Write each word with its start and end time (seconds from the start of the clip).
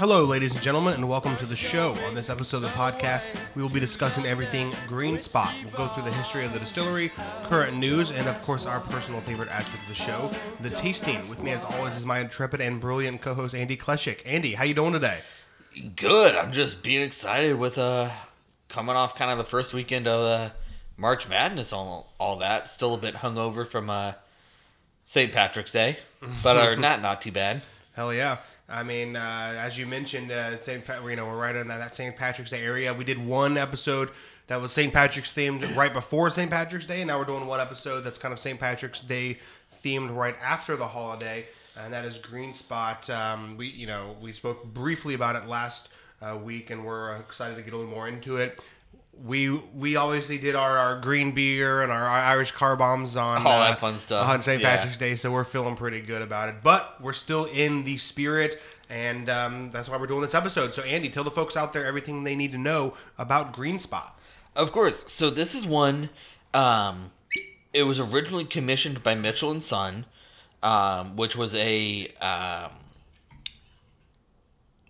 Hello, 0.00 0.24
ladies 0.24 0.54
and 0.54 0.62
gentlemen, 0.62 0.94
and 0.94 1.06
welcome 1.06 1.36
to 1.36 1.44
the 1.44 1.54
show. 1.54 1.94
On 2.06 2.14
this 2.14 2.30
episode 2.30 2.56
of 2.56 2.62
the 2.62 2.68
podcast, 2.68 3.28
we 3.54 3.60
will 3.60 3.68
be 3.68 3.80
discussing 3.80 4.24
everything 4.24 4.72
Green 4.88 5.20
Spot. 5.20 5.52
We'll 5.62 5.74
go 5.74 5.88
through 5.88 6.04
the 6.04 6.12
history 6.12 6.46
of 6.46 6.54
the 6.54 6.58
distillery, 6.58 7.12
current 7.44 7.76
news, 7.76 8.10
and 8.10 8.26
of 8.26 8.40
course, 8.40 8.64
our 8.64 8.80
personal 8.80 9.20
favorite 9.20 9.50
aspect 9.50 9.82
of 9.82 9.88
the 9.90 9.94
show, 9.94 10.30
the 10.62 10.70
tasting. 10.70 11.18
With 11.28 11.42
me, 11.42 11.50
as 11.50 11.66
always, 11.66 11.98
is 11.98 12.06
my 12.06 12.20
intrepid 12.20 12.62
and 12.62 12.80
brilliant 12.80 13.20
co-host 13.20 13.54
Andy 13.54 13.76
Kleshik. 13.76 14.22
Andy, 14.24 14.54
how 14.54 14.64
you 14.64 14.72
doing 14.72 14.94
today? 14.94 15.20
Good. 15.96 16.34
I'm 16.34 16.54
just 16.54 16.82
being 16.82 17.02
excited 17.02 17.58
with 17.58 17.76
uh 17.76 18.10
coming 18.70 18.96
off 18.96 19.14
kind 19.14 19.30
of 19.30 19.36
the 19.36 19.44
first 19.44 19.74
weekend 19.74 20.08
of 20.08 20.22
uh, 20.24 20.50
March 20.96 21.28
Madness, 21.28 21.72
all 21.72 22.14
all 22.18 22.38
that. 22.38 22.70
Still 22.70 22.94
a 22.94 22.98
bit 22.98 23.16
hungover 23.16 23.66
from 23.66 23.90
uh, 23.90 24.12
St. 25.04 25.30
Patrick's 25.30 25.72
Day, 25.72 25.98
but 26.42 26.56
uh, 26.56 26.74
not 26.76 27.02
not 27.02 27.20
too 27.20 27.32
bad. 27.32 27.62
Hell 27.92 28.14
yeah! 28.14 28.38
I 28.68 28.82
mean, 28.82 29.16
uh, 29.16 29.54
as 29.58 29.76
you 29.76 29.86
mentioned, 29.86 30.30
uh, 30.30 30.58
St. 30.58 30.86
You 30.88 31.16
know, 31.16 31.26
we're 31.26 31.36
right 31.36 31.56
in 31.56 31.68
that, 31.68 31.78
that 31.78 31.94
St. 31.94 32.16
Patrick's 32.16 32.50
Day 32.50 32.62
area. 32.62 32.94
We 32.94 33.04
did 33.04 33.18
one 33.18 33.58
episode 33.58 34.10
that 34.46 34.60
was 34.60 34.72
St. 34.72 34.92
Patrick's 34.92 35.32
themed 35.32 35.74
right 35.76 35.92
before 35.92 36.30
St. 36.30 36.50
Patrick's 36.50 36.86
Day, 36.86 37.02
and 37.02 37.08
now 37.08 37.18
we're 37.18 37.24
doing 37.24 37.46
one 37.46 37.60
episode 37.60 38.02
that's 38.02 38.18
kind 38.18 38.32
of 38.32 38.38
St. 38.38 38.58
Patrick's 38.58 39.00
Day 39.00 39.38
themed 39.84 40.14
right 40.14 40.36
after 40.42 40.76
the 40.76 40.88
holiday, 40.88 41.46
and 41.76 41.92
that 41.92 42.04
is 42.04 42.18
Green 42.18 42.54
Spot. 42.54 43.08
Um, 43.10 43.56
we, 43.56 43.66
you 43.66 43.86
know, 43.86 44.16
we 44.20 44.32
spoke 44.32 44.64
briefly 44.64 45.14
about 45.14 45.36
it 45.36 45.46
last 45.46 45.88
uh, 46.22 46.36
week, 46.36 46.70
and 46.70 46.84
we're 46.84 47.16
excited 47.16 47.56
to 47.56 47.62
get 47.62 47.72
a 47.72 47.76
little 47.76 47.90
more 47.90 48.08
into 48.08 48.36
it. 48.36 48.60
We 49.22 49.50
we 49.50 49.96
obviously 49.96 50.38
did 50.38 50.54
our, 50.54 50.78
our 50.78 50.98
green 51.00 51.32
beer 51.32 51.82
and 51.82 51.92
our 51.92 52.08
Irish 52.08 52.52
car 52.52 52.76
bombs 52.76 53.16
on 53.16 53.46
All 53.46 53.60
that 53.60 53.78
fun 53.78 53.98
stuff. 53.98 54.26
on 54.26 54.42
St. 54.42 54.62
Yeah. 54.62 54.76
Patrick's 54.76 54.96
Day, 54.96 55.16
so 55.16 55.30
we're 55.30 55.44
feeling 55.44 55.76
pretty 55.76 56.00
good 56.00 56.22
about 56.22 56.48
it. 56.48 56.56
But 56.62 57.00
we're 57.02 57.12
still 57.12 57.44
in 57.44 57.84
the 57.84 57.98
spirit, 57.98 58.58
and 58.88 59.28
um, 59.28 59.70
that's 59.70 59.88
why 59.88 59.98
we're 59.98 60.06
doing 60.06 60.22
this 60.22 60.34
episode. 60.34 60.74
So, 60.74 60.82
Andy, 60.82 61.10
tell 61.10 61.24
the 61.24 61.30
folks 61.30 61.56
out 61.56 61.72
there 61.74 61.84
everything 61.84 62.24
they 62.24 62.36
need 62.36 62.52
to 62.52 62.58
know 62.58 62.94
about 63.18 63.52
Green 63.52 63.78
Spot. 63.78 64.18
Of 64.56 64.72
course. 64.72 65.04
So 65.06 65.28
this 65.28 65.54
is 65.54 65.66
one. 65.66 66.08
Um, 66.54 67.10
it 67.72 67.82
was 67.84 68.00
originally 68.00 68.44
commissioned 68.44 69.02
by 69.02 69.14
Mitchell 69.14 69.50
and 69.50 69.62
Son, 69.62 70.06
um, 70.62 71.16
which 71.16 71.36
was 71.36 71.54
a 71.54 72.08
um, 72.20 72.70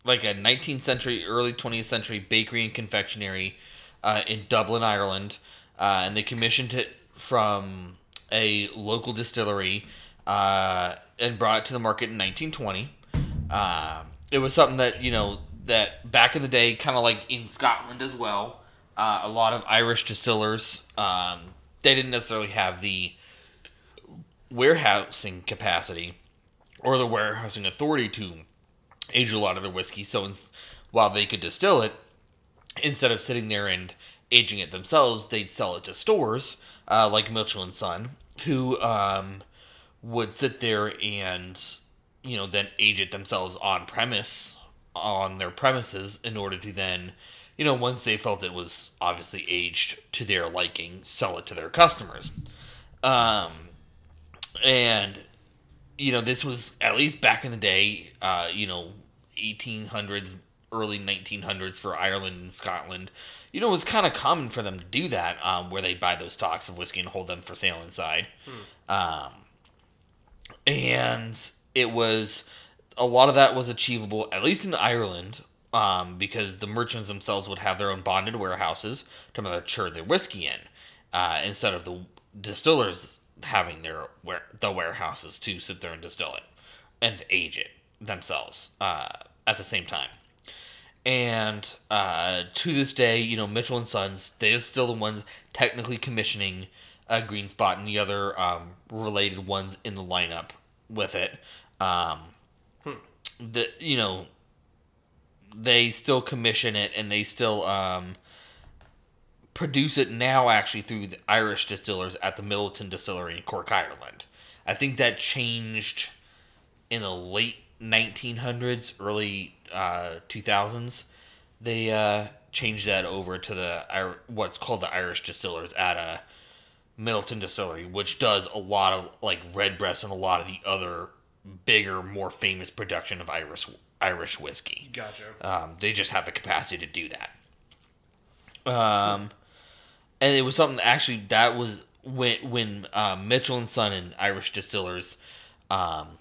like 0.04 0.24
a 0.24 0.34
19th 0.34 0.80
century, 0.80 1.24
early 1.24 1.52
20th 1.52 1.84
century 1.84 2.18
bakery 2.18 2.64
and 2.64 2.74
confectionery 2.74 3.56
uh, 4.02 4.22
in 4.26 4.46
Dublin, 4.48 4.82
Ireland, 4.82 5.38
uh, 5.78 6.02
and 6.04 6.16
they 6.16 6.22
commissioned 6.22 6.74
it 6.74 6.96
from 7.12 7.96
a 8.32 8.68
local 8.74 9.12
distillery 9.12 9.84
uh, 10.26 10.94
and 11.18 11.38
brought 11.38 11.58
it 11.58 11.64
to 11.66 11.72
the 11.72 11.78
market 11.78 12.04
in 12.04 12.16
1920. 12.18 12.90
Um, 13.50 14.06
it 14.30 14.38
was 14.38 14.54
something 14.54 14.78
that 14.78 15.02
you 15.02 15.10
know 15.10 15.40
that 15.66 16.10
back 16.10 16.36
in 16.36 16.42
the 16.42 16.48
day, 16.48 16.74
kind 16.74 16.96
of 16.96 17.02
like 17.02 17.26
in 17.28 17.48
Scotland 17.48 18.00
as 18.00 18.14
well, 18.14 18.60
uh, 18.96 19.20
a 19.22 19.28
lot 19.28 19.52
of 19.52 19.64
Irish 19.66 20.04
distillers 20.04 20.82
um, 20.96 21.40
they 21.82 21.94
didn't 21.94 22.10
necessarily 22.10 22.48
have 22.48 22.80
the 22.80 23.12
warehousing 24.50 25.42
capacity 25.42 26.14
or 26.80 26.98
the 26.98 27.06
warehousing 27.06 27.64
authority 27.64 28.08
to 28.08 28.32
age 29.14 29.32
a 29.32 29.38
lot 29.38 29.56
of 29.56 29.62
their 29.62 29.72
whiskey. 29.72 30.02
So 30.02 30.30
while 30.90 31.10
they 31.10 31.26
could 31.26 31.40
distill 31.40 31.82
it, 31.82 31.92
instead 32.82 33.12
of 33.12 33.20
sitting 33.20 33.48
there 33.48 33.66
and 33.66 33.94
aging 34.30 34.58
it 34.58 34.70
themselves, 34.70 35.28
they'd 35.28 35.50
sell 35.50 35.76
it 35.76 35.84
to 35.84 35.94
stores 35.94 36.56
uh, 36.88 37.08
like 37.08 37.30
Mitchell 37.30 37.62
and 37.62 37.74
Son, 37.74 38.10
who 38.44 38.80
um, 38.80 39.42
would 40.02 40.32
sit 40.32 40.60
there 40.60 40.92
and 41.02 41.62
you 42.22 42.36
know 42.36 42.46
then 42.46 42.68
age 42.78 43.00
it 43.00 43.12
themselves 43.12 43.56
on 43.62 43.86
premise 43.86 44.56
on 44.94 45.38
their 45.38 45.50
premises 45.50 46.18
in 46.24 46.36
order 46.36 46.58
to 46.58 46.72
then 46.72 47.12
you 47.56 47.64
know 47.64 47.74
once 47.74 48.04
they 48.04 48.16
felt 48.16 48.44
it 48.44 48.52
was 48.52 48.90
obviously 49.00 49.46
aged 49.48 49.98
to 50.12 50.24
their 50.24 50.48
liking 50.48 51.00
sell 51.02 51.38
it 51.38 51.46
to 51.46 51.54
their 51.54 51.70
customers 51.70 52.30
um 53.02 53.52
and 54.62 55.20
you 56.00 56.12
know 56.12 56.20
this 56.20 56.44
was 56.44 56.74
at 56.80 56.96
least 56.96 57.20
back 57.20 57.44
in 57.44 57.50
the 57.50 57.56
day 57.56 58.10
uh 58.22 58.48
you 58.52 58.66
know 58.66 58.92
1800s 59.38 60.36
early 60.72 60.98
1900s 60.98 61.76
for 61.76 61.96
ireland 61.96 62.40
and 62.40 62.52
scotland. 62.52 63.10
You 63.52 63.60
know 63.60 63.68
it 63.68 63.72
was 63.72 63.84
kind 63.84 64.06
of 64.06 64.12
common 64.12 64.48
for 64.50 64.62
them 64.62 64.78
to 64.78 64.84
do 64.84 65.08
that 65.08 65.36
um, 65.44 65.70
where 65.70 65.82
they'd 65.82 65.98
buy 65.98 66.14
those 66.14 66.32
stocks 66.32 66.68
of 66.68 66.78
whiskey 66.78 67.00
and 67.00 67.08
hold 67.08 67.26
them 67.26 67.42
for 67.42 67.56
sale 67.56 67.82
inside. 67.82 68.28
Um, 68.88 69.32
and 70.66 71.50
it 71.74 71.90
was 71.90 72.44
a 72.96 73.04
lot 73.04 73.28
of 73.28 73.34
that 73.34 73.54
was 73.54 73.68
achievable 73.68 74.28
at 74.32 74.42
least 74.42 74.64
in 74.64 74.74
ireland 74.74 75.42
um, 75.72 76.18
because 76.18 76.58
the 76.58 76.66
merchants 76.66 77.08
themselves 77.08 77.48
would 77.48 77.58
have 77.58 77.78
their 77.78 77.90
own 77.90 78.00
bonded 78.00 78.36
warehouses 78.36 79.04
to 79.34 79.42
mature 79.42 79.90
their 79.90 80.04
whiskey 80.04 80.46
in 80.46 80.58
uh, 81.12 81.40
instead 81.44 81.74
of 81.74 81.84
the 81.84 82.00
distillers 82.40 83.19
having 83.44 83.82
their 83.82 84.06
ware- 84.22 84.46
the 84.58 84.70
warehouses 84.70 85.38
to 85.40 85.60
sit 85.60 85.80
there 85.80 85.92
and 85.92 86.02
distill 86.02 86.34
it 86.34 86.42
and 87.00 87.24
age 87.30 87.58
it 87.58 87.70
themselves 88.00 88.70
uh, 88.80 89.08
at 89.46 89.56
the 89.56 89.62
same 89.62 89.86
time 89.86 90.08
and 91.06 91.76
uh, 91.90 92.42
to 92.54 92.74
this 92.74 92.92
day, 92.92 93.20
you 93.20 93.36
know, 93.36 93.46
Mitchell 93.46 93.78
and 93.78 93.86
Sons, 93.86 94.32
they're 94.38 94.58
still 94.58 94.86
the 94.86 94.92
ones 94.92 95.24
technically 95.52 95.96
commissioning 95.96 96.66
uh, 97.08 97.20
Green 97.20 97.48
Spot 97.48 97.78
and 97.78 97.86
the 97.86 97.98
other 97.98 98.38
um, 98.38 98.72
related 98.90 99.46
ones 99.46 99.78
in 99.82 99.94
the 99.94 100.02
lineup 100.02 100.50
with 100.88 101.14
it. 101.14 101.38
Um, 101.80 102.20
the 103.38 103.68
you 103.78 103.96
know, 103.96 104.26
they 105.54 105.90
still 105.90 106.20
commission 106.20 106.76
it 106.76 106.92
and 106.94 107.10
they 107.10 107.22
still 107.22 107.64
um, 107.64 108.16
produce 109.60 109.98
it 109.98 110.10
now 110.10 110.48
actually 110.48 110.80
through 110.80 111.06
the 111.06 111.18
Irish 111.28 111.66
distillers 111.66 112.16
at 112.22 112.38
the 112.38 112.42
Midleton 112.42 112.88
Distillery 112.88 113.36
in 113.36 113.42
Cork, 113.42 113.70
Ireland. 113.70 114.24
I 114.66 114.72
think 114.72 114.96
that 114.96 115.18
changed 115.18 116.08
in 116.88 117.02
the 117.02 117.14
late 117.14 117.56
1900s, 117.78 118.94
early 118.98 119.56
uh, 119.70 120.20
2000s. 120.30 121.04
They 121.60 121.90
uh, 121.90 122.28
changed 122.52 122.86
that 122.86 123.04
over 123.04 123.36
to 123.36 123.54
the 123.54 124.14
what's 124.28 124.56
called 124.56 124.80
the 124.80 124.90
Irish 124.94 125.24
distillers 125.24 125.74
at 125.74 125.98
a 125.98 126.22
Midleton 126.98 127.38
Distillery, 127.38 127.84
which 127.84 128.18
does 128.18 128.48
a 128.54 128.58
lot 128.58 128.94
of 128.94 129.10
like 129.20 129.40
Redbreast 129.52 130.04
and 130.04 130.10
a 130.10 130.16
lot 130.16 130.40
of 130.40 130.46
the 130.46 130.60
other 130.64 131.08
bigger, 131.66 132.02
more 132.02 132.30
famous 132.30 132.70
production 132.70 133.20
of 133.20 133.28
Irish 133.28 133.68
Irish 134.00 134.40
whiskey. 134.40 134.88
Gotcha. 134.90 135.24
Um, 135.42 135.76
they 135.80 135.92
just 135.92 136.12
have 136.12 136.24
the 136.24 136.32
capacity 136.32 136.78
to 136.78 136.90
do 136.90 137.10
that. 137.10 137.30
Um, 138.66 139.30
and 140.20 140.34
it 140.34 140.42
was 140.42 140.56
something 140.56 140.76
that 140.76 140.86
actually 140.86 141.22
that 141.28 141.56
was 141.56 141.82
when 142.02 142.50
when 142.50 142.86
um, 142.92 143.28
Mitchell 143.28 143.58
and 143.58 143.68
Son 143.68 143.92
and 143.92 144.14
Irish 144.18 144.52
distillers 144.52 145.16
um, 145.70 146.18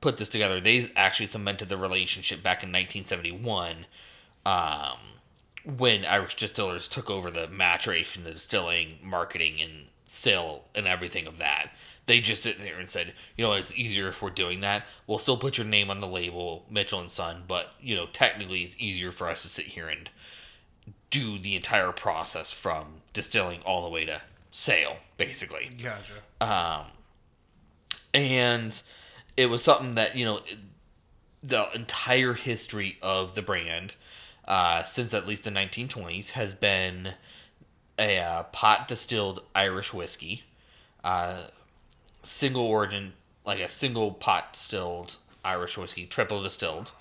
put 0.00 0.16
this 0.16 0.28
together. 0.28 0.60
They 0.60 0.90
actually 0.94 1.28
cemented 1.28 1.68
the 1.68 1.76
relationship 1.76 2.42
back 2.42 2.62
in 2.62 2.68
1971 2.68 3.86
um, 4.44 4.98
when 5.76 6.04
Irish 6.04 6.36
distillers 6.36 6.88
took 6.88 7.10
over 7.10 7.30
the 7.30 7.48
maturation, 7.48 8.24
the 8.24 8.32
distilling, 8.32 8.98
marketing, 9.02 9.60
and 9.60 9.86
sale 10.04 10.64
and 10.74 10.86
everything 10.86 11.26
of 11.26 11.38
that. 11.38 11.70
They 12.06 12.20
just 12.20 12.42
sit 12.42 12.60
there 12.60 12.78
and 12.78 12.90
said, 12.90 13.14
you 13.36 13.44
know, 13.44 13.52
it's 13.52 13.76
easier 13.76 14.08
if 14.08 14.20
we're 14.20 14.30
doing 14.30 14.60
that. 14.60 14.84
We'll 15.06 15.18
still 15.18 15.36
put 15.36 15.56
your 15.56 15.66
name 15.66 15.88
on 15.88 16.00
the 16.00 16.08
label, 16.08 16.66
Mitchell 16.68 17.00
and 17.00 17.10
Son, 17.10 17.44
but 17.46 17.68
you 17.80 17.94
know, 17.94 18.06
technically, 18.12 18.62
it's 18.62 18.76
easier 18.78 19.12
for 19.12 19.28
us 19.28 19.42
to 19.42 19.48
sit 19.48 19.66
here 19.66 19.88
and 19.88 20.10
do 21.12 21.38
the 21.38 21.54
entire 21.54 21.92
process 21.92 22.50
from 22.50 23.02
distilling 23.12 23.60
all 23.62 23.84
the 23.84 23.88
way 23.88 24.04
to 24.04 24.20
sale, 24.50 24.96
basically 25.16 25.70
Gotcha. 25.80 26.14
um, 26.40 26.86
and 28.12 28.82
it 29.36 29.46
was 29.46 29.62
something 29.62 29.94
that 29.94 30.16
you 30.16 30.24
know 30.24 30.40
the 31.42 31.70
entire 31.74 32.34
history 32.34 32.98
of 33.00 33.34
the 33.34 33.42
brand 33.42 33.94
uh, 34.46 34.82
since 34.82 35.14
at 35.14 35.26
least 35.26 35.44
the 35.44 35.50
1920s 35.50 36.30
has 36.30 36.54
been 36.54 37.14
a 37.98 38.18
uh, 38.18 38.42
pot 38.44 38.88
distilled 38.88 39.42
Irish 39.54 39.92
whiskey, 39.92 40.42
uh, 41.04 41.42
single 42.22 42.62
origin, 42.62 43.12
like 43.44 43.60
a 43.60 43.68
single 43.68 44.12
pot 44.12 44.54
distilled 44.54 45.16
Irish 45.44 45.78
whiskey, 45.78 46.06
triple 46.06 46.42
distilled, 46.42 46.92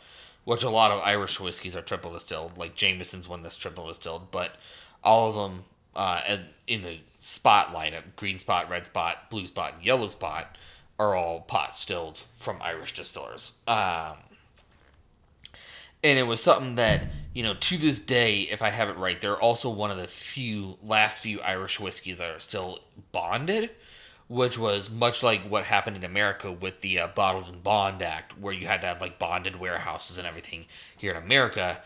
which 0.43 0.63
a 0.63 0.69
lot 0.69 0.91
of 0.91 1.01
Irish 1.01 1.39
whiskeys 1.39 1.75
are 1.75 1.81
triple 1.81 2.13
distilled. 2.13 2.57
Like 2.57 2.75
Jameson's 2.75 3.27
one 3.27 3.43
that's 3.43 3.55
triple 3.55 3.87
distilled, 3.87 4.31
but 4.31 4.55
all 5.03 5.29
of 5.29 5.35
them 5.35 5.65
uh, 5.95 6.37
in 6.67 6.81
the 6.81 6.99
spot 7.19 7.73
lineup, 7.73 8.03
green 8.15 8.39
spot, 8.39 8.69
red 8.69 8.85
spot, 8.85 9.29
blue 9.29 9.47
spot, 9.47 9.75
and 9.75 9.85
yellow 9.85 10.07
spot, 10.07 10.57
are 10.99 11.15
all 11.15 11.41
pot 11.41 11.73
distilled 11.73 12.23
from 12.35 12.61
Irish 12.61 12.93
distillers. 12.93 13.51
Um, 13.67 14.17
and 16.03 16.17
it 16.17 16.23
was 16.23 16.41
something 16.41 16.75
that 16.75 17.03
you 17.33 17.43
know 17.43 17.53
to 17.53 17.77
this 17.77 17.99
day, 17.99 18.41
if 18.41 18.61
I 18.61 18.69
have 18.69 18.89
it 18.89 18.97
right, 18.97 19.19
they're 19.19 19.39
also 19.39 19.69
one 19.69 19.91
of 19.91 19.97
the 19.97 20.07
few 20.07 20.77
last 20.83 21.19
few 21.19 21.39
Irish 21.41 21.79
whiskeys 21.79 22.17
that 22.17 22.31
are 22.31 22.39
still 22.39 22.79
bonded, 23.11 23.69
which 24.31 24.57
was 24.57 24.89
much 24.89 25.21
like 25.21 25.41
what 25.41 25.65
happened 25.65 25.97
in 25.97 26.05
America 26.05 26.49
with 26.49 26.79
the 26.79 26.97
uh, 26.97 27.07
Bottled 27.07 27.49
and 27.49 27.61
Bond 27.61 28.01
Act, 28.01 28.39
where 28.39 28.53
you 28.53 28.65
had 28.65 28.79
to 28.79 28.87
have 28.87 29.01
like 29.01 29.19
bonded 29.19 29.59
warehouses 29.59 30.17
and 30.17 30.25
everything. 30.25 30.67
Here 30.97 31.11
in 31.11 31.21
America, 31.21 31.81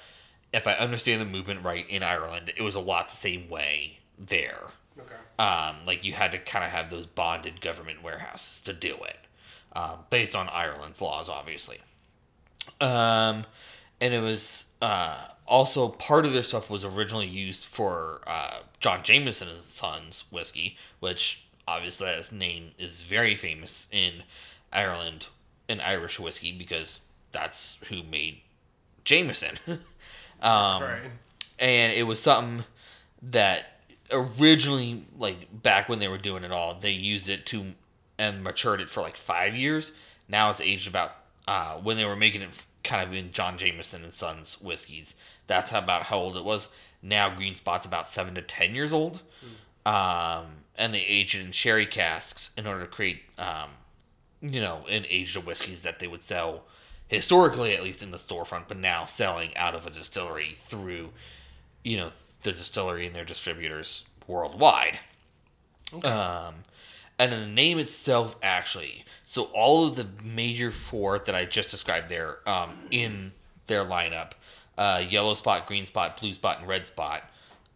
if 0.54 0.68
I 0.68 0.74
understand 0.74 1.20
the 1.22 1.26
movement 1.26 1.64
right 1.64 1.90
in 1.90 2.04
Ireland, 2.04 2.54
it 2.56 2.62
was 2.62 2.76
a 2.76 2.80
lot 2.80 3.08
the 3.08 3.16
same 3.16 3.50
way 3.50 3.98
there. 4.20 4.60
Okay. 4.96 5.44
Um, 5.44 5.78
like 5.88 6.04
you 6.04 6.14
had 6.14 6.34
to 6.34 6.38
kind 6.38 6.64
of 6.64 6.70
have 6.70 6.92
those 6.92 7.08
bonded 7.08 7.62
government 7.62 8.04
warehouses 8.04 8.62
to 8.66 8.74
do 8.74 8.96
it, 9.06 9.18
um, 9.76 10.02
based 10.12 10.36
on 10.36 10.48
Ireland's 10.48 11.02
laws, 11.02 11.30
obviously. 11.30 11.80
Um, 12.80 13.46
and 14.00 14.14
it 14.14 14.22
was 14.22 14.68
uh, 14.84 15.18
also 15.48 15.90
part 15.90 16.28
of 16.28 16.34
their 16.34 16.44
stuff 16.44 16.70
was 16.70 16.86
originally 16.86 17.26
used 17.26 17.66
for 17.66 18.22
uh, 18.28 18.60
John 18.82 19.02
Jameson 19.02 19.48
and 19.48 19.62
Sons 19.62 20.26
whiskey, 20.30 20.78
which 21.00 21.42
obviously 21.68 22.08
his 22.14 22.32
name 22.32 22.72
is 22.78 23.02
very 23.02 23.36
famous 23.36 23.88
in 23.92 24.24
Ireland 24.72 25.28
in 25.68 25.80
Irish 25.82 26.20
whiskey 26.20 26.52
because 26.52 27.00
that's 27.32 27.78
who 27.90 28.04
made 28.04 28.40
Jameson. 29.04 29.58
um, 30.42 30.82
Right. 30.84 31.12
and 31.60 31.94
it 31.94 32.04
was 32.04 32.20
something 32.22 32.66
that 33.22 33.66
originally 34.12 35.04
like 35.18 35.62
back 35.64 35.90
when 35.90 36.00
they 36.00 36.08
were 36.08 36.18
doing 36.20 36.44
it 36.44 36.52
all 36.52 36.78
they 36.80 36.92
used 36.92 37.28
it 37.28 37.46
to 37.48 37.74
and 38.20 38.44
matured 38.44 38.80
it 38.80 38.90
for 38.90 39.02
like 39.02 39.18
five 39.18 39.56
years 39.56 39.92
now 40.28 40.50
it's 40.52 40.62
aged 40.62 40.88
about 40.88 41.12
uh 41.48 41.74
when 41.78 41.98
they 41.98 42.06
were 42.06 42.16
making 42.16 42.42
it 42.44 42.50
kind 42.84 43.08
of 43.08 43.16
in 43.16 43.32
john 43.32 43.58
jameson 43.58 44.04
and 44.04 44.14
sons 44.14 44.62
whiskeys 44.62 45.16
that's 45.48 45.72
how, 45.72 45.80
about 45.80 46.04
how 46.04 46.18
old 46.18 46.38
it 46.38 46.44
was 46.46 46.68
now 47.02 47.34
green 47.36 47.56
spot's 47.56 47.88
about 47.88 48.08
seven 48.08 48.36
to 48.36 48.44
ten 48.44 48.76
years 48.76 48.94
old 48.94 49.22
um 49.86 50.46
and 50.78 50.94
they 50.94 51.02
aged 51.02 51.36
in 51.36 51.52
sherry 51.52 51.86
casks 51.86 52.52
in 52.58 52.68
order 52.68 52.82
to 52.82 52.88
create 52.88 53.22
um 53.38 53.70
you 54.42 54.62
know 54.62 54.86
an 54.90 55.06
aged 55.10 55.38
of 55.38 55.46
whiskeys 55.46 55.82
that 55.84 56.00
they 56.00 56.08
would 56.08 56.24
sell 56.24 56.64
historically 57.08 57.76
at 57.76 57.84
least 57.84 58.02
in 58.02 58.12
the 58.12 58.18
storefront 58.18 58.64
but 58.68 58.78
now 58.78 59.06
selling 59.06 59.56
out 59.56 59.76
of 59.76 59.86
a 59.86 59.90
distillery 59.90 60.56
through 60.60 61.10
you 61.84 61.98
know 61.98 62.12
the 62.46 62.52
distillery 62.54 63.06
and 63.06 63.16
their 63.16 63.26
distributors 63.26 64.06
worldwide. 64.28 65.00
Um, 66.04 66.56
and 67.20 67.32
then 67.32 67.42
the 67.42 67.48
name 67.48 67.80
itself, 67.80 68.36
actually, 68.42 69.06
so 69.26 69.44
all 69.46 69.88
of 69.88 69.96
the 69.96 70.08
major 70.24 70.72
four 70.72 71.20
that 71.20 71.36
I 71.36 71.46
just 71.46 71.70
described 71.70 72.10
there, 72.10 72.38
um, 72.48 72.78
in 72.92 73.34
their 73.68 73.84
lineup, 73.84 74.32
uh, 74.78 75.04
yellow 75.08 75.34
spot, 75.34 75.68
green 75.68 75.86
spot, 75.86 76.20
blue 76.20 76.34
spot, 76.34 76.60
and 76.60 76.68
red 76.68 76.88
spot. 76.88 77.24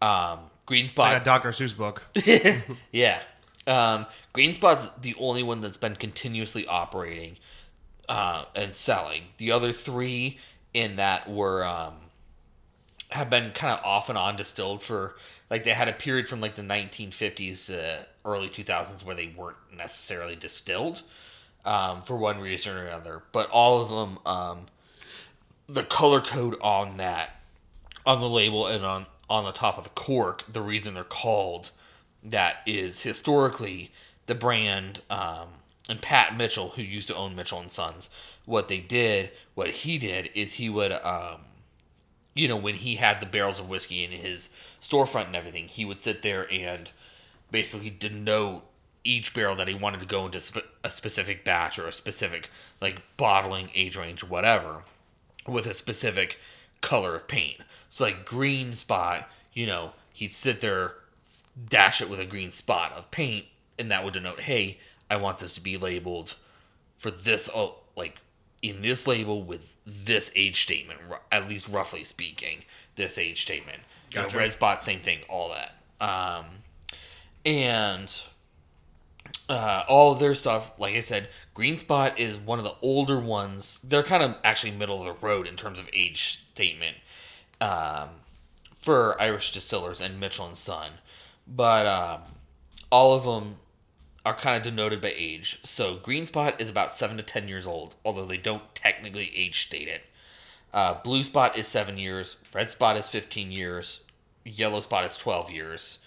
Um, 0.02 0.49
green 0.66 0.88
spot, 0.88 1.12
Like 1.12 1.22
a 1.22 1.24
Dr. 1.24 1.50
Seuss 1.50 1.76
book. 1.76 2.06
yeah. 2.92 3.22
Um, 3.66 4.06
Green 4.32 4.54
Spot's 4.54 4.88
the 5.00 5.14
only 5.18 5.42
one 5.42 5.60
that's 5.60 5.76
been 5.76 5.94
continuously 5.96 6.66
operating 6.66 7.36
uh, 8.08 8.44
and 8.54 8.74
selling. 8.74 9.24
The 9.38 9.52
other 9.52 9.72
three 9.72 10.38
in 10.72 10.96
that 10.96 11.30
were 11.30 11.64
um, 11.64 11.94
have 13.10 13.28
been 13.30 13.50
kind 13.52 13.78
of 13.78 13.84
off 13.84 14.08
and 14.08 14.16
on 14.16 14.36
distilled 14.36 14.82
for 14.82 15.16
like 15.50 15.64
they 15.64 15.72
had 15.72 15.88
a 15.88 15.92
period 15.92 16.28
from 16.28 16.40
like 16.40 16.54
the 16.54 16.62
1950s 16.62 17.66
to 17.66 18.06
early 18.24 18.48
2000s 18.48 19.04
where 19.04 19.16
they 19.16 19.32
weren't 19.36 19.56
necessarily 19.76 20.36
distilled 20.36 21.02
um, 21.64 22.02
for 22.02 22.16
one 22.16 22.40
reason 22.40 22.76
or 22.76 22.86
another. 22.86 23.22
But 23.32 23.50
all 23.50 23.80
of 23.82 23.88
them, 23.88 24.18
um, 24.24 24.66
the 25.68 25.82
color 25.82 26.20
code 26.20 26.56
on 26.60 26.96
that 26.96 27.40
on 28.06 28.20
the 28.20 28.28
label 28.28 28.66
and 28.66 28.84
on 28.84 29.06
on 29.30 29.44
the 29.44 29.52
top 29.52 29.78
of 29.78 29.84
the 29.84 29.90
cork, 29.90 30.44
the 30.52 30.60
reason 30.60 30.94
they're 30.94 31.04
called 31.04 31.70
that 32.22 32.56
is 32.66 33.00
historically 33.00 33.92
the 34.26 34.34
brand 34.34 35.00
um, 35.08 35.48
and 35.88 36.02
Pat 36.02 36.36
Mitchell, 36.36 36.70
who 36.70 36.82
used 36.82 37.08
to 37.08 37.16
own 37.16 37.34
Mitchell 37.34 37.60
and 37.60 37.72
Sons, 37.72 38.10
what 38.44 38.68
they 38.68 38.78
did, 38.78 39.30
what 39.54 39.70
he 39.70 39.98
did 39.98 40.30
is 40.34 40.54
he 40.54 40.68
would, 40.68 40.92
um, 40.92 41.40
you 42.34 42.46
know, 42.48 42.56
when 42.56 42.74
he 42.74 42.96
had 42.96 43.20
the 43.20 43.26
barrels 43.26 43.58
of 43.58 43.68
whiskey 43.68 44.04
in 44.04 44.10
his 44.10 44.50
storefront 44.82 45.26
and 45.26 45.36
everything, 45.36 45.68
he 45.68 45.84
would 45.84 46.00
sit 46.00 46.22
there 46.22 46.50
and 46.52 46.92
basically 47.50 47.90
denote 47.90 48.64
each 49.02 49.32
barrel 49.32 49.56
that 49.56 49.68
he 49.68 49.74
wanted 49.74 50.00
to 50.00 50.06
go 50.06 50.26
into 50.26 50.38
sp- 50.42 50.68
a 50.84 50.90
specific 50.90 51.44
batch 51.44 51.78
or 51.78 51.88
a 51.88 51.92
specific 51.92 52.50
like 52.80 53.00
bottling 53.16 53.70
age 53.74 53.96
range, 53.96 54.22
whatever 54.22 54.82
with 55.46 55.66
a 55.66 55.74
specific 55.74 56.38
color 56.80 57.14
of 57.14 57.28
paint. 57.28 57.58
So 57.88 58.04
like 58.04 58.24
green 58.24 58.74
spot, 58.74 59.28
you 59.52 59.66
know, 59.66 59.92
he'd 60.12 60.34
sit 60.34 60.60
there, 60.60 60.94
dash 61.68 62.00
it 62.00 62.08
with 62.08 62.20
a 62.20 62.26
green 62.26 62.52
spot 62.52 62.92
of 62.92 63.10
paint, 63.10 63.46
and 63.78 63.90
that 63.90 64.04
would 64.04 64.14
denote, 64.14 64.40
hey, 64.40 64.78
I 65.10 65.16
want 65.16 65.38
this 65.38 65.54
to 65.54 65.60
be 65.60 65.76
labeled 65.76 66.34
for 66.96 67.10
this, 67.10 67.48
oh, 67.54 67.76
like 67.96 68.16
in 68.62 68.82
this 68.82 69.06
label 69.06 69.42
with 69.42 69.62
this 69.86 70.30
age 70.36 70.62
statement, 70.62 71.00
at 71.32 71.48
least 71.48 71.68
roughly 71.68 72.04
speaking, 72.04 72.64
this 72.96 73.18
age 73.18 73.42
statement. 73.42 73.80
You 74.12 74.22
know, 74.22 74.28
red 74.28 74.52
spot, 74.52 74.82
same 74.82 75.00
thing, 75.00 75.20
all 75.28 75.50
that. 75.50 75.74
Um, 76.00 76.46
and 77.44 78.12
uh, 79.48 79.84
all 79.88 80.12
of 80.12 80.18
their 80.18 80.34
stuff, 80.34 80.72
like 80.78 80.94
I 80.94 81.00
said, 81.00 81.28
Green 81.54 81.76
Spot 81.76 82.18
is 82.18 82.36
one 82.36 82.58
of 82.58 82.64
the 82.64 82.74
older 82.82 83.18
ones. 83.18 83.80
They're 83.82 84.02
kind 84.02 84.22
of 84.22 84.36
actually 84.44 84.72
middle 84.72 85.00
of 85.00 85.06
the 85.06 85.26
road 85.26 85.46
in 85.46 85.56
terms 85.56 85.78
of 85.78 85.88
age 85.92 86.44
statement 86.52 86.96
um, 87.60 88.08
for 88.74 89.20
Irish 89.20 89.52
distillers 89.52 90.00
and 90.00 90.20
Mitchell 90.20 90.46
and 90.46 90.56
Son, 90.56 90.92
but 91.46 91.86
um, 91.86 92.20
all 92.90 93.14
of 93.14 93.24
them 93.24 93.56
are 94.24 94.36
kind 94.36 94.56
of 94.56 94.62
denoted 94.62 95.00
by 95.00 95.14
age. 95.16 95.58
So 95.62 95.96
Green 95.96 96.26
Spot 96.26 96.60
is 96.60 96.68
about 96.68 96.92
seven 96.92 97.16
to 97.16 97.22
ten 97.22 97.48
years 97.48 97.66
old, 97.66 97.94
although 98.04 98.26
they 98.26 98.36
don't 98.36 98.74
technically 98.74 99.32
age 99.34 99.66
state 99.66 99.88
it. 99.88 100.02
Uh, 100.72 100.94
Blue 101.02 101.24
Spot 101.24 101.56
is 101.56 101.66
seven 101.66 101.98
years. 101.98 102.36
Red 102.54 102.70
Spot 102.70 102.96
is 102.96 103.08
fifteen 103.08 103.50
years. 103.50 104.00
Yellow 104.44 104.80
Spot 104.80 105.04
is 105.04 105.16
twelve 105.16 105.50
years. 105.50 105.98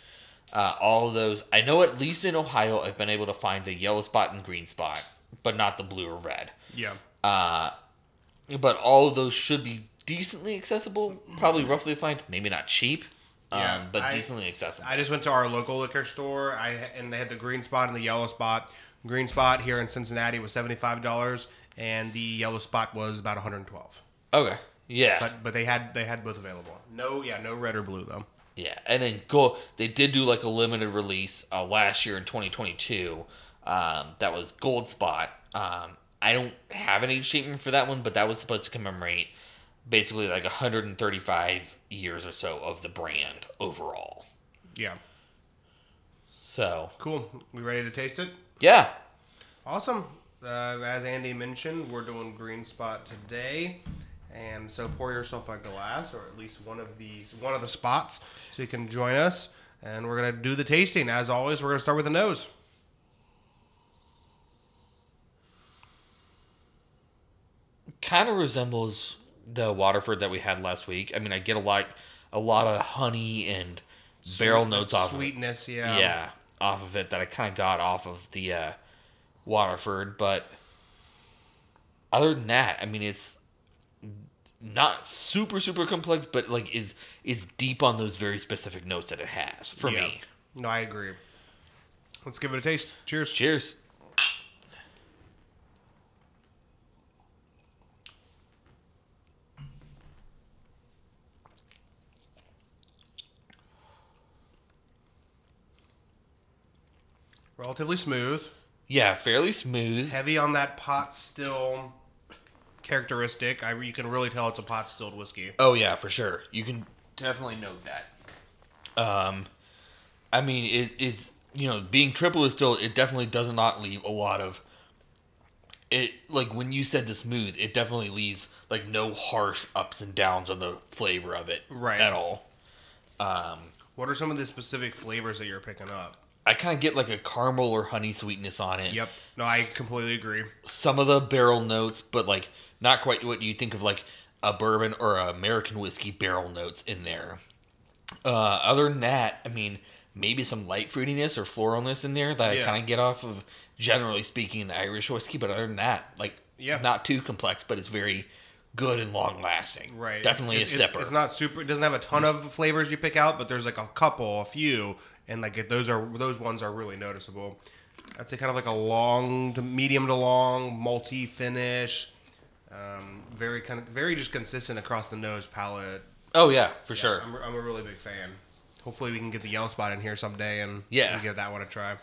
Uh, 0.53 0.75
all 0.79 1.07
of 1.07 1.15
those, 1.15 1.43
I 1.51 1.61
know 1.61 1.81
at 1.81 1.99
least 1.99 2.23
in 2.23 2.35
Ohio, 2.35 2.79
I've 2.81 2.95
been 2.97 3.09
able 3.09 3.25
to 3.25 3.33
find 3.33 3.65
the 3.65 3.73
yellow 3.73 4.01
spot 4.01 4.31
and 4.33 4.43
green 4.43 4.67
spot, 4.67 5.01
but 5.41 5.57
not 5.57 5.77
the 5.77 5.83
blue 5.83 6.07
or 6.07 6.15
red. 6.15 6.51
Yeah. 6.75 6.93
Uh, 7.23 7.71
but 8.59 8.77
all 8.77 9.07
of 9.07 9.15
those 9.15 9.33
should 9.33 9.63
be 9.63 9.85
decently 10.05 10.55
accessible, 10.55 11.15
probably 11.37 11.63
roughly 11.63 11.95
find. 11.95 12.21
Maybe 12.29 12.49
not 12.49 12.67
cheap, 12.67 13.03
um, 13.51 13.59
Yeah, 13.59 13.85
but 13.91 14.01
I- 14.03 14.11
decently 14.11 14.47
accessible. 14.47 14.87
I 14.87 14.95
just 14.97 15.09
went 15.09 15.23
to 15.23 15.31
our 15.31 15.47
local 15.47 15.79
liquor 15.79 16.05
store. 16.05 16.53
I 16.55 16.69
and 16.95 17.11
they 17.11 17.17
had 17.17 17.29
the 17.29 17.35
green 17.35 17.63
spot 17.63 17.87
and 17.87 17.95
the 17.97 18.01
yellow 18.01 18.27
spot. 18.27 18.71
Green 19.07 19.27
spot 19.27 19.61
here 19.61 19.79
in 19.81 19.87
Cincinnati 19.87 20.39
was 20.39 20.51
seventy 20.51 20.75
five 20.75 21.01
dollars, 21.01 21.47
and 21.77 22.13
the 22.13 22.19
yellow 22.19 22.59
spot 22.59 22.93
was 22.93 23.19
about 23.19 23.37
one 23.37 23.43
hundred 23.43 23.57
and 23.57 23.67
twelve. 23.67 23.95
okay, 24.33 24.57
yeah, 24.87 25.17
But 25.19 25.41
but 25.43 25.53
they 25.53 25.65
had 25.65 25.93
they 25.93 26.05
had 26.05 26.23
both 26.23 26.37
available. 26.37 26.79
No, 26.93 27.23
yeah, 27.23 27.41
no 27.41 27.53
red 27.55 27.75
or 27.75 27.81
blue 27.83 28.05
though. 28.05 28.25
Yeah, 28.55 28.77
and 28.85 29.01
then 29.01 29.21
go. 29.27 29.57
They 29.77 29.87
did 29.87 30.11
do 30.11 30.23
like 30.25 30.43
a 30.43 30.49
limited 30.49 30.89
release 30.89 31.45
uh, 31.51 31.63
last 31.65 32.05
year 32.05 32.17
in 32.17 32.25
2022. 32.25 33.25
Um, 33.65 34.07
that 34.19 34.33
was 34.33 34.51
Gold 34.51 34.87
Spot. 34.89 35.29
Um, 35.53 35.91
I 36.21 36.33
don't 36.33 36.53
have 36.69 37.03
an 37.03 37.09
age 37.09 37.27
statement 37.29 37.61
for 37.61 37.71
that 37.71 37.87
one, 37.87 38.01
but 38.01 38.13
that 38.13 38.27
was 38.27 38.39
supposed 38.39 38.63
to 38.65 38.69
commemorate 38.69 39.27
basically 39.89 40.27
like 40.27 40.43
135 40.43 41.77
years 41.89 42.25
or 42.25 42.31
so 42.31 42.59
of 42.59 42.81
the 42.81 42.89
brand 42.89 43.47
overall. 43.59 44.25
Yeah, 44.75 44.93
So 46.31 46.89
cool. 46.99 47.29
We 47.51 47.61
ready 47.61 47.83
to 47.83 47.91
taste 47.91 48.19
it? 48.19 48.29
yeah, 48.59 48.89
Awesome. 49.65 50.05
Uh, 50.43 50.79
as 50.83 51.05
Andy 51.05 51.31
mentioned, 51.33 51.89
we're 51.89 52.01
doing 52.03 52.35
green 52.35 52.65
spot 52.65 53.05
today, 53.05 53.81
and 54.33 54.71
so 54.71 54.87
pour 54.87 55.11
yourself 55.11 55.47
a 55.49 55.57
glass 55.57 56.13
or 56.13 56.21
at 56.31 56.37
least 56.37 56.59
one 56.65 56.79
of 56.79 56.97
these 56.97 57.33
one 57.39 57.53
of 57.53 57.61
the 57.61 57.67
spots 57.67 58.19
so 58.55 58.61
you 58.61 58.67
can 58.67 58.87
join 58.89 59.15
us. 59.15 59.49
And 59.81 60.07
we're 60.07 60.15
gonna 60.15 60.31
do 60.31 60.55
the 60.55 60.63
tasting. 60.63 61.09
As 61.09 61.29
always, 61.29 61.61
we're 61.61 61.69
gonna 61.69 61.79
start 61.79 61.97
with 61.97 62.05
the 62.05 62.11
nose. 62.11 62.47
kind 68.03 68.29
of 68.29 68.35
resembles 68.35 69.15
the 69.51 69.71
Waterford 69.71 70.19
that 70.19 70.29
we 70.29 70.39
had 70.39 70.61
last 70.61 70.87
week. 70.87 71.11
I 71.15 71.19
mean, 71.19 71.31
I 71.31 71.39
get 71.39 71.55
a 71.55 71.59
lot, 71.59 71.87
a 72.31 72.39
lot 72.39 72.67
of 72.67 72.81
honey 72.81 73.47
and 73.47 73.81
barrel 74.37 74.65
notes 74.65 74.93
off. 74.93 75.09
Of 75.09 75.15
it. 75.15 75.17
sweetness. 75.17 75.67
Yeah. 75.67 75.97
Yeah, 75.97 76.29
off 76.61 76.83
of 76.83 76.95
it 76.95 77.09
that 77.09 77.21
I 77.21 77.25
kind 77.25 77.49
of 77.49 77.55
got 77.55 77.79
off 77.79 78.05
of 78.05 78.29
the 78.31 78.53
uh, 78.53 78.71
Waterford, 79.45 80.17
but 80.17 80.47
other 82.11 82.33
than 82.33 82.47
that, 82.47 82.79
I 82.81 82.85
mean, 82.85 83.01
it's 83.01 83.35
not 84.63 85.05
super 85.05 85.59
super 85.59 85.85
complex, 85.85 86.25
but 86.25 86.49
like 86.49 86.73
is 86.73 86.93
is 87.23 87.45
deep 87.57 87.83
on 87.83 87.97
those 87.97 88.15
very 88.15 88.39
specific 88.39 88.85
notes 88.85 89.09
that 89.09 89.19
it 89.19 89.27
has 89.27 89.69
for 89.69 89.89
yeah. 89.89 90.01
me. 90.01 90.21
No, 90.55 90.69
I 90.69 90.79
agree. 90.79 91.13
Let's 92.25 92.39
give 92.39 92.53
it 92.53 92.57
a 92.57 92.61
taste. 92.61 92.87
Cheers. 93.05 93.33
Cheers. 93.33 93.75
Relatively 107.57 107.97
smooth. 107.97 108.43
Yeah, 108.87 109.15
fairly 109.15 109.51
smooth. 109.51 110.09
Heavy 110.09 110.37
on 110.37 110.53
that 110.53 110.75
pot 110.75 111.15
still 111.15 111.93
characteristic. 112.83 113.63
I, 113.63 113.73
you 113.81 113.93
can 113.93 114.07
really 114.07 114.29
tell 114.29 114.47
it's 114.49 114.59
a 114.59 114.63
pot 114.63 114.87
stilled 114.89 115.15
whiskey. 115.17 115.51
Oh 115.59 115.73
yeah, 115.73 115.95
for 115.95 116.09
sure. 116.09 116.43
You 116.51 116.63
can 116.63 116.85
definitely 117.15 117.55
note 117.55 117.83
that. 117.85 119.01
Um, 119.01 119.45
I 120.31 120.41
mean, 120.41 120.65
it, 120.65 120.91
it's 120.99 121.31
you 121.53 121.67
know 121.69 121.81
being 121.81 122.13
triple 122.13 122.45
is 122.45 122.53
still 122.53 122.75
it 122.75 122.93
definitely 122.95 123.25
does 123.27 123.51
not 123.51 123.81
leave 123.81 124.03
a 124.03 124.11
lot 124.11 124.41
of. 124.41 124.61
It 125.91 126.11
like 126.29 126.53
when 126.53 126.71
you 126.71 126.83
said 126.83 127.05
the 127.07 127.15
smooth, 127.15 127.55
it 127.57 127.73
definitely 127.73 128.09
leaves 128.09 128.47
like 128.69 128.87
no 128.87 129.13
harsh 129.13 129.65
ups 129.75 130.01
and 130.01 130.15
downs 130.15 130.49
on 130.49 130.59
the 130.59 130.77
flavor 130.89 131.35
of 131.35 131.49
it, 131.49 131.63
Right. 131.69 131.99
At 132.01 132.13
all. 132.13 132.47
Um, 133.19 133.59
What 133.95 134.09
are 134.09 134.15
some 134.15 134.31
of 134.31 134.37
the 134.37 134.45
specific 134.47 134.95
flavors 134.95 135.37
that 135.37 135.45
you're 135.45 135.59
picking 135.59 135.89
up? 135.89 136.17
I 136.45 136.53
kind 136.53 136.73
of 136.73 136.81
get 136.81 136.95
like 136.95 137.09
a 137.09 137.17
caramel 137.17 137.69
or 137.71 137.83
honey 137.83 138.11
sweetness 138.11 138.59
on 138.59 138.79
it. 138.79 138.93
Yep. 138.93 139.09
No, 139.37 139.45
I 139.45 139.61
completely 139.73 140.15
agree. 140.15 140.43
Some 140.65 140.99
of 140.99 141.07
the 141.07 141.19
barrel 141.21 141.61
notes, 141.61 142.01
but 142.01 142.27
like 142.27 142.49
not 142.81 143.01
quite 143.01 143.23
what 143.23 143.41
you 143.41 143.53
think 143.53 143.73
of 143.73 143.81
like 143.81 144.03
a 144.41 144.51
bourbon 144.53 144.93
or 144.99 145.17
a 145.17 145.29
American 145.29 145.79
whiskey 145.79 146.11
barrel 146.11 146.49
notes 146.49 146.83
in 146.85 147.03
there. 147.03 147.39
Uh, 148.25 148.29
other 148.29 148.89
than 148.89 148.99
that, 148.99 149.39
I 149.45 149.49
mean, 149.49 149.79
maybe 150.13 150.43
some 150.43 150.67
light 150.67 150.89
fruitiness 150.89 151.37
or 151.37 151.43
floralness 151.43 152.03
in 152.03 152.13
there 152.13 152.35
that 152.35 152.55
Yeah. 152.57 152.61
I 152.61 152.65
kind 152.65 152.81
of 152.83 152.87
get 152.87 152.99
off 152.99 153.23
of, 153.23 153.43
generally 153.79 154.21
speaking, 154.23 154.69
Irish 154.69 155.09
whiskey. 155.09 155.37
But 155.37 155.49
other 155.49 155.65
than 155.65 155.77
that, 155.77 156.11
like, 156.19 156.35
Yeah. 156.57 156.79
not 156.81 157.05
too 157.05 157.21
complex, 157.21 157.63
but 157.63 157.79
it's 157.79 157.87
very 157.87 158.25
good 158.75 158.99
and 158.99 159.13
long 159.13 159.41
lasting. 159.41 159.97
Right. 159.97 160.23
Definitely 160.23 160.61
it's, 160.61 160.71
a 160.71 160.75
it's- 160.75 160.91
sipper. 160.91 161.01
It's 161.01 161.11
not 161.11 161.31
super. 161.31 161.61
It 161.61 161.65
doesn't 161.65 161.83
have 161.83 161.93
a 161.93 161.99
ton 161.99 162.23
of 162.25 162.51
flavors 162.53 162.89
you 162.91 162.97
pick 162.97 163.15
out, 163.15 163.37
but 163.37 163.47
there's 163.49 163.65
like 163.65 163.77
a 163.77 163.87
couple, 163.93 164.41
a 164.41 164.45
few, 164.45 164.95
and 165.27 165.41
like 165.41 165.57
it- 165.57 165.69
those 165.69 165.89
are 165.89 166.05
those 166.17 166.39
ones 166.39 166.61
are 166.63 166.71
really 166.71 166.95
noticeable. 166.97 167.59
I'd 168.19 168.29
say 168.29 168.37
kind 168.37 168.49
of 168.49 168.55
like 168.55 168.65
a 168.65 168.71
long 168.71 169.53
to 169.53 169.61
medium 169.61 170.07
to 170.07 170.13
long, 170.13 170.77
multi 170.79 171.25
finish. 171.25 172.09
Um, 172.71 173.23
very 173.33 173.61
kind 173.61 173.79
of 173.79 173.87
very 173.87 174.15
just 174.15 174.31
consistent 174.31 174.79
across 174.79 175.07
the 175.07 175.15
nose 175.15 175.45
palate. 175.45 176.01
oh 176.33 176.49
yeah, 176.49 176.71
for 176.85 176.95
sure. 176.95 177.21
I'm, 177.21 177.35
I'm 177.35 177.55
a 177.55 177.61
really 177.61 177.83
big 177.83 177.97
fan. 177.99 178.31
Hopefully, 178.83 179.11
we 179.11 179.19
can 179.19 179.29
get 179.31 179.41
the 179.43 179.49
yellow 179.49 179.67
spot 179.67 179.91
in 179.93 180.01
here 180.01 180.15
someday 180.15 180.61
and 180.61 180.83
Yeah. 180.89 181.19
give 181.21 181.35
that 181.37 181.51
one 181.51 181.61
a 181.61 181.65
try. 181.65 181.95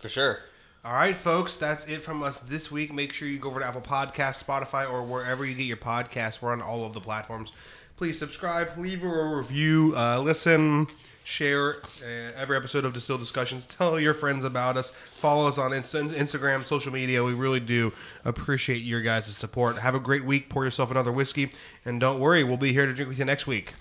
For 0.00 0.08
sure. 0.08 0.40
All 0.84 0.92
right, 0.92 1.16
folks, 1.16 1.56
that's 1.56 1.86
it 1.86 2.04
from 2.04 2.22
us 2.22 2.38
this 2.38 2.70
week. 2.70 2.92
Make 2.94 3.12
sure 3.12 3.26
you 3.26 3.38
go 3.38 3.50
over 3.50 3.60
to 3.60 3.66
Apple 3.66 3.80
Podcasts, 3.80 4.42
Spotify, 4.44 4.90
or 4.90 5.02
wherever 5.02 5.44
you 5.44 5.54
get 5.54 5.64
your 5.64 5.76
podcasts. 5.76 6.40
We're 6.40 6.52
on 6.52 6.62
all 6.62 6.84
of 6.84 6.94
the 6.94 7.00
platforms. 7.00 7.52
Please 7.96 8.16
subscribe, 8.16 8.78
leave 8.78 9.02
a 9.02 9.08
review, 9.36 9.92
uh, 9.96 10.20
listen, 10.20 10.86
share 11.24 11.78
uh, 12.00 12.30
every 12.36 12.56
episode 12.56 12.84
of 12.84 12.92
Distilled 12.92 13.18
Discussions. 13.18 13.66
Tell 13.66 13.98
your 13.98 14.14
friends 14.14 14.44
about 14.44 14.76
us. 14.76 14.90
Follow 14.90 15.48
us 15.48 15.58
on 15.58 15.72
Inst- 15.72 15.94
Instagram, 15.94 16.62
social 16.62 16.92
media. 16.92 17.24
We 17.24 17.34
really 17.34 17.58
do 17.58 17.92
appreciate 18.24 18.78
your 18.78 19.02
guys' 19.02 19.36
support. 19.36 19.78
Have 19.78 19.96
a 19.96 20.00
great 20.00 20.24
week. 20.24 20.48
Pour 20.48 20.64
yourself 20.64 20.92
another 20.92 21.10
whiskey, 21.10 21.50
and 21.84 21.98
don't 21.98 22.20
worry, 22.20 22.44
we'll 22.44 22.56
be 22.56 22.72
here 22.72 22.86
to 22.86 22.94
drink 22.94 23.08
with 23.08 23.18
you 23.18 23.24
next 23.24 23.48
week. 23.48 23.74